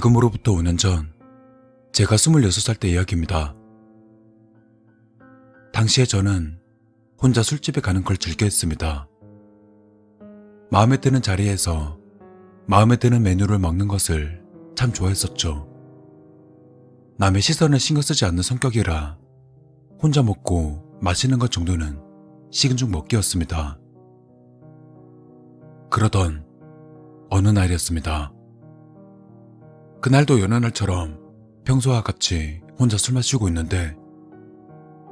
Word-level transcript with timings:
지금으로부터 0.00 0.52
5년 0.52 0.78
전, 0.78 1.12
제가 1.92 2.16
26살 2.16 2.80
때 2.80 2.88
이야기입니다. 2.88 3.54
당시에 5.72 6.06
저는 6.06 6.58
혼자 7.20 7.42
술집에 7.42 7.80
가는 7.80 8.02
걸 8.02 8.16
즐겨 8.16 8.46
했습니다. 8.46 9.08
마음에 10.70 10.96
드는 10.96 11.20
자리에서 11.20 11.98
마음에 12.66 12.96
드는 12.96 13.22
메뉴를 13.22 13.58
먹는 13.58 13.88
것을 13.88 14.42
참 14.74 14.92
좋아했었죠. 14.92 15.68
남의 17.18 17.42
시선을 17.42 17.78
신경 17.78 18.00
쓰지 18.00 18.24
않는 18.24 18.42
성격이라 18.42 19.18
혼자 20.00 20.22
먹고 20.22 20.98
마시는 21.02 21.38
것 21.38 21.50
정도는 21.50 22.00
식은 22.50 22.76
죽 22.76 22.90
먹기였습니다. 22.90 23.78
그러던 25.90 26.46
어느 27.28 27.48
날이었습니다. 27.48 28.32
그날도 30.00 30.40
여느 30.40 30.54
날처럼 30.54 31.20
평소와 31.64 32.02
같이 32.02 32.62
혼자 32.78 32.96
술 32.96 33.12
마시고 33.12 33.48
있는데 33.48 33.94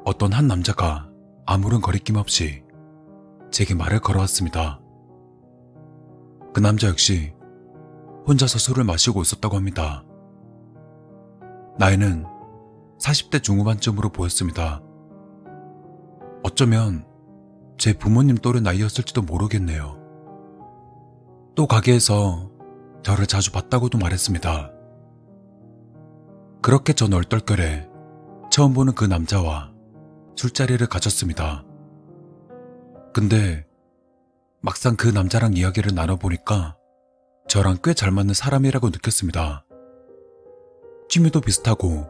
어떤 0.07 0.33
한 0.33 0.47
남자가 0.47 1.11
아무런 1.45 1.83
거리낌 1.83 2.17
없이 2.17 2.63
제게 3.51 3.75
말을 3.75 4.01
걸어왔습니다. 4.01 4.81
그 6.55 6.61
남자 6.61 6.89
역시 6.89 7.35
혼자서 8.27 8.59
술을 8.59 8.85
마시고 8.85 9.21
있었다고 9.21 9.57
합니다. 9.57 10.07
나이는 11.79 12.25
40대 12.99 13.43
중후반쯤으로 13.43 14.09
보였습니다. 14.09 14.81
어쩌면 16.43 17.05
제 17.77 17.93
부모님 17.93 18.39
또래 18.39 18.61
나이였을지도 18.61 19.21
모르겠네요. 19.21 19.99
또 21.55 21.67
가게에서 21.67 22.51
저를 23.03 23.27
자주 23.27 23.53
봤다고도 23.53 23.99
말했습니다. 23.99 24.78
그렇게 26.69 26.93
전 26.93 27.15
얼떨결에 27.15 27.89
처음 28.51 28.75
보는 28.75 28.95
그 28.95 29.07
남자와 29.07 29.73
술자리를 30.37 30.87
가졌습니다. 30.87 31.65
근데 33.15 33.67
막상 34.61 34.95
그 34.95 35.09
남자랑 35.09 35.55
이야기를 35.57 35.95
나눠보니까 35.95 36.77
저랑 37.49 37.79
꽤 37.83 37.95
잘 37.95 38.11
맞는 38.11 38.35
사람이라고 38.35 38.91
느꼈습니다. 38.91 39.65
취미도 41.09 41.41
비슷하고 41.41 42.07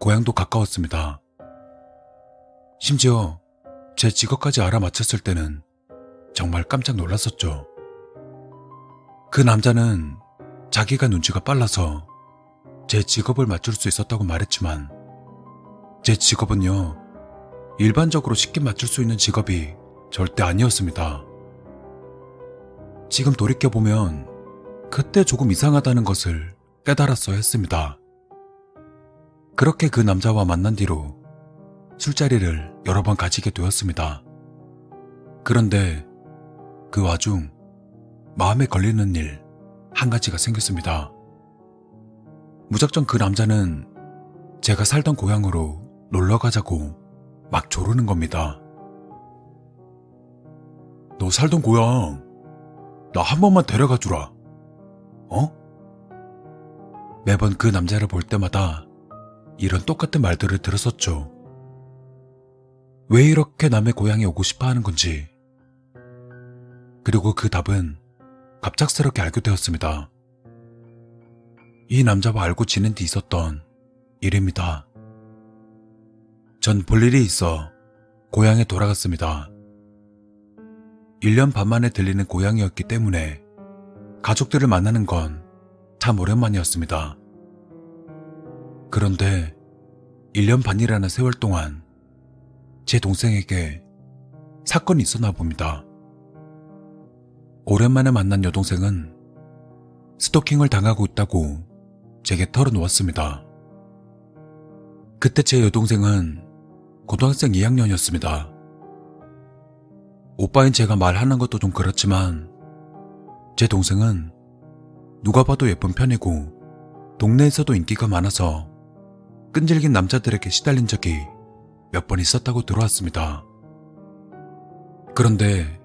고향도 0.00 0.32
가까웠습니다. 0.32 1.22
심지어 2.80 3.40
제 3.96 4.10
직업까지 4.10 4.60
알아맞혔을 4.60 5.20
때는 5.20 5.62
정말 6.34 6.62
깜짝 6.62 6.96
놀랐었죠. 6.96 7.66
그 9.32 9.40
남자는 9.40 10.14
자기가 10.70 11.08
눈치가 11.08 11.40
빨라서 11.40 12.06
제 12.88 13.02
직업을 13.02 13.46
맞출 13.46 13.74
수 13.74 13.86
있었다고 13.86 14.24
말했지만 14.24 14.90
제 16.02 16.16
직업은요, 16.16 16.96
일반적으로 17.78 18.34
쉽게 18.34 18.60
맞출 18.60 18.88
수 18.88 19.02
있는 19.02 19.16
직업이 19.16 19.74
절대 20.10 20.42
아니었습니다. 20.42 21.24
지금 23.10 23.32
돌이켜보면 23.32 24.26
그때 24.90 25.22
조금 25.22 25.52
이상하다는 25.52 26.04
것을 26.04 26.54
깨달았어야 26.84 27.36
했습니다. 27.36 27.98
그렇게 29.54 29.88
그 29.88 30.00
남자와 30.00 30.44
만난 30.44 30.74
뒤로 30.74 31.16
술자리를 31.98 32.72
여러 32.86 33.02
번 33.02 33.16
가지게 33.16 33.50
되었습니다. 33.50 34.22
그런데 35.44 36.06
그 36.90 37.02
와중 37.02 37.50
마음에 38.36 38.66
걸리는 38.66 39.14
일 39.14 39.48
한 39.98 40.10
가지가 40.10 40.38
생겼습니다. 40.38 41.10
무작정 42.70 43.06
그 43.06 43.16
남자는 43.16 43.86
제가 44.60 44.84
살던 44.84 45.16
고향으로 45.16 45.80
놀러 46.10 46.38
가자고 46.38 46.96
막 47.50 47.70
조르는 47.70 48.06
겁니다. 48.06 48.60
너 51.18 51.30
살던 51.30 51.62
고향, 51.62 52.22
나 53.14 53.22
한 53.22 53.40
번만 53.40 53.64
데려가 53.64 53.96
주라. 53.96 54.30
어? 55.30 55.52
매번 57.24 57.56
그 57.56 57.66
남자를 57.66 58.06
볼 58.06 58.22
때마다 58.22 58.86
이런 59.58 59.80
똑같은 59.82 60.20
말들을 60.20 60.58
들었었죠. 60.58 61.32
왜 63.08 63.24
이렇게 63.24 63.68
남의 63.68 63.94
고향에 63.94 64.24
오고 64.26 64.42
싶어 64.42 64.66
하는 64.66 64.82
건지. 64.82 65.26
그리고 67.02 67.34
그 67.34 67.48
답은 67.48 67.96
갑작스럽게 68.60 69.22
알게 69.22 69.40
되었습니다. 69.40 70.10
이 71.88 72.04
남자와 72.04 72.42
알고 72.44 72.64
지낸 72.66 72.94
뒤 72.94 73.04
있었던 73.04 73.62
일입니다. 74.20 74.86
전 76.60 76.82
볼 76.84 77.02
일이 77.02 77.22
있어 77.22 77.70
고향에 78.30 78.64
돌아갔습니다. 78.64 79.48
1년 81.22 81.52
반 81.52 81.68
만에 81.68 81.88
들리는 81.88 82.24
고향이었기 82.26 82.84
때문에 82.84 83.42
가족들을 84.22 84.66
만나는 84.68 85.06
건 85.06 85.46
참 86.00 86.20
오랜만이었습니다. 86.20 87.18
그런데 88.88 89.54
1년 90.32 90.64
반이라는 90.64 91.08
세월 91.08 91.32
동안 91.32 91.82
제 92.86 93.00
동생에게 93.00 93.82
사건이 94.64 95.02
있었나 95.02 95.32
봅니다. 95.32 95.84
오랜만에 97.64 98.12
만난 98.12 98.44
여동생은 98.44 99.12
스토킹을 100.20 100.68
당하고 100.68 101.04
있다고 101.04 101.67
제게 102.28 102.44
털어놓았습니다. 102.52 103.42
그때 105.18 105.42
제 105.42 105.64
여동생은 105.64 106.44
고등학생 107.06 107.52
2학년이었습니다. 107.52 108.52
오빠인 110.36 110.74
제가 110.74 110.94
말하는 110.96 111.38
것도 111.38 111.58
좀 111.58 111.70
그렇지만 111.70 112.50
제 113.56 113.66
동생은 113.66 114.30
누가 115.24 115.42
봐도 115.42 115.70
예쁜 115.70 115.94
편이고 115.94 117.16
동네에서도 117.18 117.74
인기가 117.74 118.06
많아서 118.06 118.68
끈질긴 119.54 119.92
남자들에게 119.92 120.50
시달린 120.50 120.86
적이 120.86 121.16
몇 121.92 122.08
번 122.08 122.18
있었다고 122.18 122.60
들어왔습니다. 122.66 123.46
그런데 125.14 125.80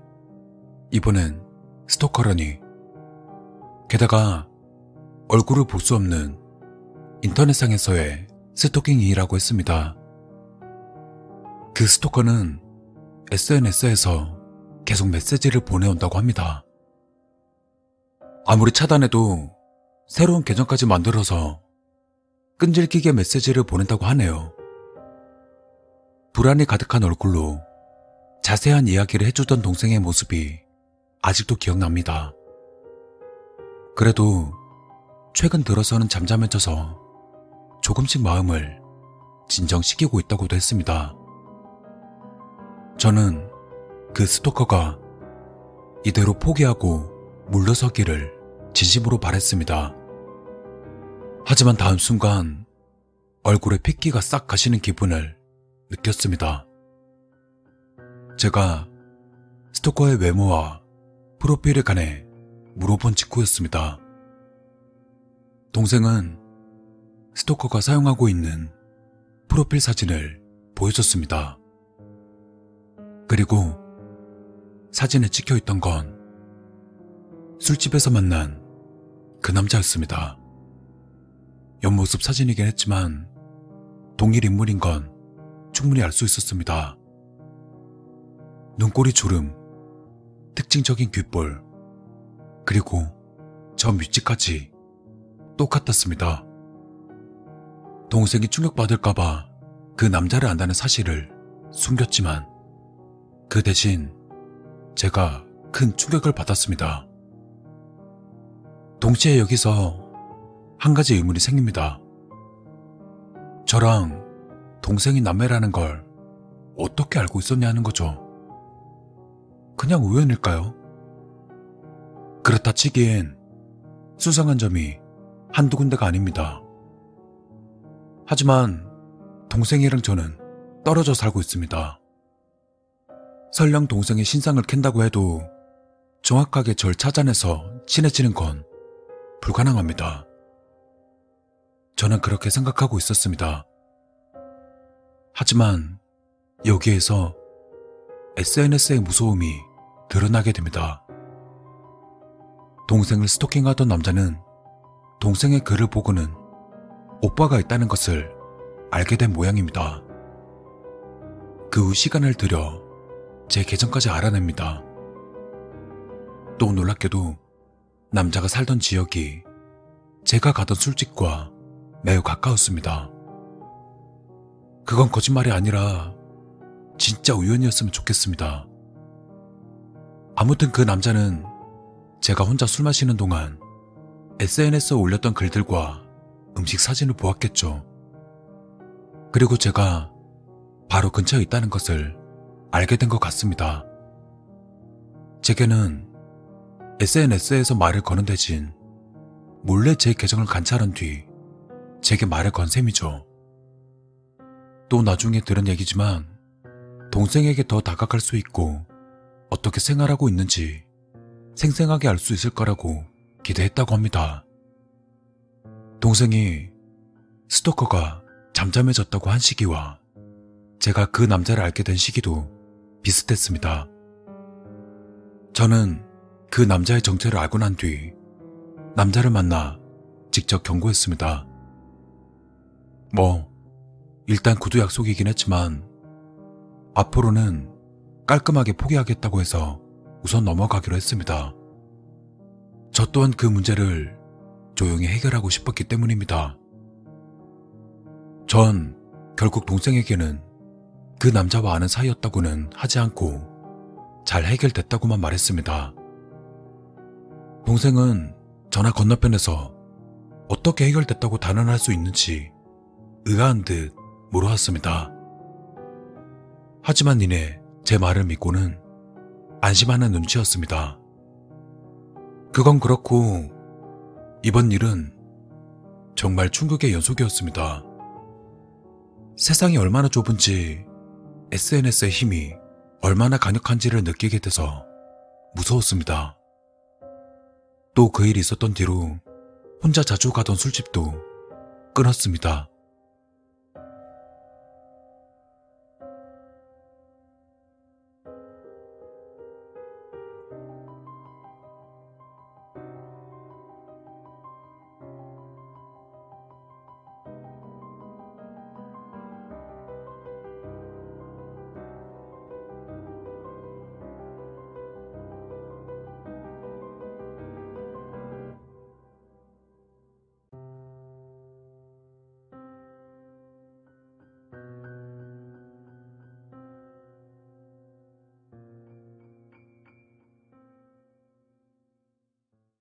이번엔 0.92 1.42
스토커라니 1.88 2.60
게다가 3.88 4.50
얼굴을 5.34 5.66
볼 5.66 5.82
수 5.82 5.96
없는 5.96 6.38
인터넷상에서의 7.24 8.28
스토킹이라고 8.54 9.36
했습니다. 9.36 9.98
그 11.74 11.88
스토커는 11.88 12.62
SNS에서 13.32 14.38
계속 14.86 15.10
메시지를 15.10 15.62
보내온다고 15.62 16.20
합니다. 16.20 16.64
아무리 18.46 18.72
차단해도 18.72 19.50
새로운 20.08 20.44
계정까지 20.44 20.86
만들어서 20.86 21.64
끈질기게 22.60 23.14
메시지를 23.14 23.64
보낸다고 23.64 24.06
하네요. 24.06 24.54
불안이 26.34 26.66
가득한 26.66 27.04
얼굴로 27.04 27.60
자세한 28.44 28.88
이야기를 28.88 29.26
해주던 29.26 29.64
동생의 29.64 29.98
모습이 29.98 30.60
아직도 31.24 31.56
기억납니다. 31.56 32.34
그래도 33.96 34.52
최근 35.34 35.64
들어서는 35.64 36.10
잠잠해져서 36.10 37.00
조금씩 37.82 38.22
마음을 38.22 38.80
진정시키고 39.50 40.20
있다고도 40.20 40.56
했습니다. 40.56 41.16
저는 42.98 43.50
그 44.14 44.28
스토커가 44.28 45.00
이대로 46.06 46.34
포기하고 46.34 47.10
물러서기를 47.50 48.32
진심으로 48.74 49.18
바랬습니다. 49.18 49.96
하지만 51.46 51.78
다음 51.78 51.98
순간 51.98 52.66
얼굴에 53.44 53.80
핏기가 53.80 54.22
싹 54.22 54.46
가시는 54.46 54.80
기분을 54.80 55.36
느꼈습니다. 55.90 56.68
제가 58.38 58.88
스토커의 59.74 60.18
외모와 60.18 60.82
프로필에 61.40 61.82
관해 61.82 62.24
물어본 62.76 63.16
직후였습니다. 63.16 64.03
동생은 65.74 66.38
스토커가 67.34 67.82
사용하고 67.82 68.30
있는 68.30 68.70
프로필 69.48 69.82
사진을 69.82 70.40
보여줬습니다. 70.76 71.58
그리고 73.28 73.76
사진에 74.92 75.28
찍혀 75.30 75.58
있던 75.58 75.80
건 75.80 76.16
술집에서 77.60 78.12
만난 78.12 78.62
그 79.42 79.52
남자였습니다. 79.52 80.38
옆모습 81.84 82.22
사진이긴 82.22 82.68
했지만 82.68 83.28
동일 84.16 84.46
인물인 84.46 84.80
건 84.80 85.12
충분히 85.72 86.04
알 86.04 86.12
수 86.12 86.24
있었습니다. 86.24 86.96
눈꼬리 88.78 89.12
주름, 89.12 89.56
특징적인 90.54 91.10
귓볼, 91.10 91.64
그리고 92.64 93.08
저 93.76 93.92
밑지까지 93.92 94.73
똑같았습니다. 95.58 96.44
동생이 98.10 98.48
충격받을까봐 98.48 99.48
그 99.96 100.06
남자를 100.06 100.50
안다는 100.50 100.74
사실을 100.74 101.32
숨겼지만 101.72 102.48
그 103.50 103.62
대신 103.62 104.14
제가 104.96 105.46
큰 105.72 105.96
충격을 105.96 106.32
받았습니다. 106.32 107.08
동시에 109.00 109.40
여기서 109.40 110.12
한 110.80 110.94
가지 110.94 111.16
의문이 111.16 111.40
생깁니다. 111.40 112.00
저랑 113.66 114.24
동생이 114.82 115.22
남매라는 115.22 115.72
걸 115.72 116.06
어떻게 116.78 117.20
알고 117.20 117.40
있었냐는 117.40 117.84
거죠. 117.84 118.20
그냥 119.78 120.04
우연일까요? 120.04 120.74
그렇다 122.44 122.72
치기엔 122.72 123.38
수상한 124.18 124.58
점이 124.58 125.03
한두 125.54 125.78
군데가 125.78 126.08
아닙니다. 126.08 126.62
하지만 128.26 128.90
동생이랑 129.50 130.02
저는 130.02 130.40
떨어져 130.84 131.14
살고 131.14 131.40
있습니다. 131.40 132.00
설령 133.52 133.88
동생의 133.88 134.24
신상을 134.24 134.62
캔다고 134.64 135.04
해도 135.04 135.44
정확하게 136.24 136.74
절 136.74 136.96
찾아내서 136.96 137.86
친해지는 137.86 138.34
건 138.34 138.66
불가능합니다. 139.42 140.26
저는 141.98 142.22
그렇게 142.22 142.50
생각하고 142.50 142.98
있었습니다. 142.98 143.68
하지만 145.36 146.00
여기에서 146.66 147.36
SNS의 148.38 149.02
무서움이 149.02 149.54
드러나게 150.10 150.52
됩니다. 150.52 151.06
동생을 152.88 153.28
스토킹하던 153.28 153.88
남자는 153.88 154.40
동생의 155.24 155.62
글을 155.62 155.88
보고는 155.88 156.28
오빠가 157.22 157.58
있다는 157.58 157.88
것을 157.88 158.30
알게 158.92 159.16
된 159.16 159.32
모양입니다. 159.32 160.04
그 161.72 161.82
후 161.82 161.94
시간을 161.94 162.34
들여 162.34 162.84
제 163.48 163.64
계정까지 163.64 164.10
알아냅니다. 164.10 164.84
또 166.60 166.74
놀랍게도 166.74 167.38
남자가 168.12 168.50
살던 168.50 168.82
지역이 168.82 169.44
제가 170.26 170.52
가던 170.52 170.76
술집과 170.76 171.54
매우 172.04 172.22
가까웠습니다. 172.22 173.10
그건 174.86 175.10
거짓말이 175.10 175.54
아니라 175.54 176.14
진짜 176.98 177.34
우연이었으면 177.34 177.94
좋겠습니다. 177.94 178.68
아무튼 180.36 180.74
그 180.74 180.82
남자는 180.82 181.46
제가 182.20 182.44
혼자 182.44 182.66
술 182.66 182.84
마시는 182.84 183.16
동안 183.16 183.63
SNS에 184.44 184.98
올렸던 184.98 185.34
글들과 185.34 186.04
음식 186.58 186.82
사진을 186.82 187.14
보았겠죠. 187.14 187.86
그리고 189.32 189.56
제가 189.56 190.12
바로 190.90 191.12
근처에 191.12 191.42
있다는 191.44 191.70
것을 191.70 192.18
알게 192.70 192.98
된 192.98 193.08
것 193.08 193.20
같습니다. 193.20 193.86
제게는 195.42 196.10
SNS에서 197.00 197.76
말을 197.76 198.02
거는 198.02 198.26
대신 198.26 198.74
몰래 199.62 199.96
제 199.96 200.12
계정을 200.12 200.46
관찰한 200.46 200.94
뒤 200.94 201.24
제게 202.02 202.26
말을 202.26 202.52
건 202.52 202.68
셈이죠. 202.68 203.26
또 204.90 205.02
나중에 205.04 205.40
들은 205.40 205.70
얘기지만 205.70 206.28
동생에게 207.14 207.64
더 207.66 207.80
다가갈 207.80 208.20
수 208.20 208.36
있고 208.36 208.86
어떻게 209.50 209.80
생활하고 209.80 210.28
있는지 210.28 210.84
생생하게 211.56 212.10
알 212.10 212.18
수 212.18 212.34
있을 212.34 212.50
거라고 212.50 213.06
기대했다고 213.44 213.94
합니다. 213.94 214.46
동생이 216.00 216.70
스토커가 217.50 218.24
잠잠해졌다고 218.54 219.30
한 219.30 219.40
시기와 219.40 220.00
제가 220.80 221.06
그 221.08 221.24
남자를 221.24 221.64
알게 221.64 221.84
된 221.84 221.96
시기도 221.96 222.50
비슷했습니다. 223.04 223.88
저는 225.54 226.04
그 226.50 226.62
남자의 226.62 227.02
정체를 227.02 227.38
알고 227.40 227.58
난 227.58 227.76
뒤 227.76 228.14
남자를 228.96 229.32
만나 229.32 229.80
직접 230.32 230.64
경고했습니다. 230.64 231.48
뭐, 233.14 233.52
일단 234.28 234.56
구두 234.56 234.80
약속이긴 234.80 235.28
했지만 235.28 235.88
앞으로는 236.96 237.72
깔끔하게 238.28 238.74
포기하겠다고 238.74 239.42
해서 239.42 239.82
우선 240.24 240.46
넘어가기로 240.46 240.96
했습니다. 240.96 241.54
저 242.94 243.08
또한 243.08 243.32
그 243.32 243.48
문제를 243.48 244.16
조용히 244.76 245.08
해결하고 245.08 245.50
싶었기 245.50 245.86
때문입니다. 245.86 246.58
전 248.48 248.96
결국 249.36 249.66
동생에게는 249.66 250.42
그 251.20 251.28
남자와 251.28 251.74
아는 251.74 251.88
사이였다고는 251.88 252.70
하지 252.76 253.00
않고 253.00 254.24
잘 254.26 254.46
해결됐다고만 254.46 255.20
말했습니다. 255.20 255.96
동생은 257.66 258.36
전화 258.70 258.92
건너편에서 258.92 259.74
어떻게 260.48 260.86
해결됐다고 260.86 261.38
단언할 261.38 261.80
수 261.80 261.94
있는지 261.94 262.52
의아한 263.26 263.64
듯 263.64 263.96
물어왔습니다. 264.32 265.12
하지만 266.84 267.22
이내 267.22 267.60
제 267.84 267.98
말을 267.98 268.26
믿고는 268.26 268.80
안심하는 269.62 270.12
눈치였습니다. 270.12 271.00
그건 272.54 272.80
그렇고 272.80 273.50
이번 274.44 274.72
일은 274.72 275.12
정말 276.16 276.52
충격의 276.52 276.94
연속이었습니다. 276.94 277.84
세상이 279.36 279.78
얼마나 279.78 280.08
좁은지 280.08 280.86
SNS의 281.52 282.12
힘이 282.12 282.54
얼마나 283.02 283.38
강력한지를 283.38 284.04
느끼게 284.04 284.38
돼서 284.38 284.86
무서웠습니다. 285.56 286.38
또 287.96 288.12
그 288.12 288.28
일이 288.28 288.40
있었던 288.40 288.76
뒤로 288.76 289.18
혼자 289.84 290.04
자주 290.04 290.32
가던 290.32 290.56
술집도 290.56 291.14
끊었습니다. 291.96 292.70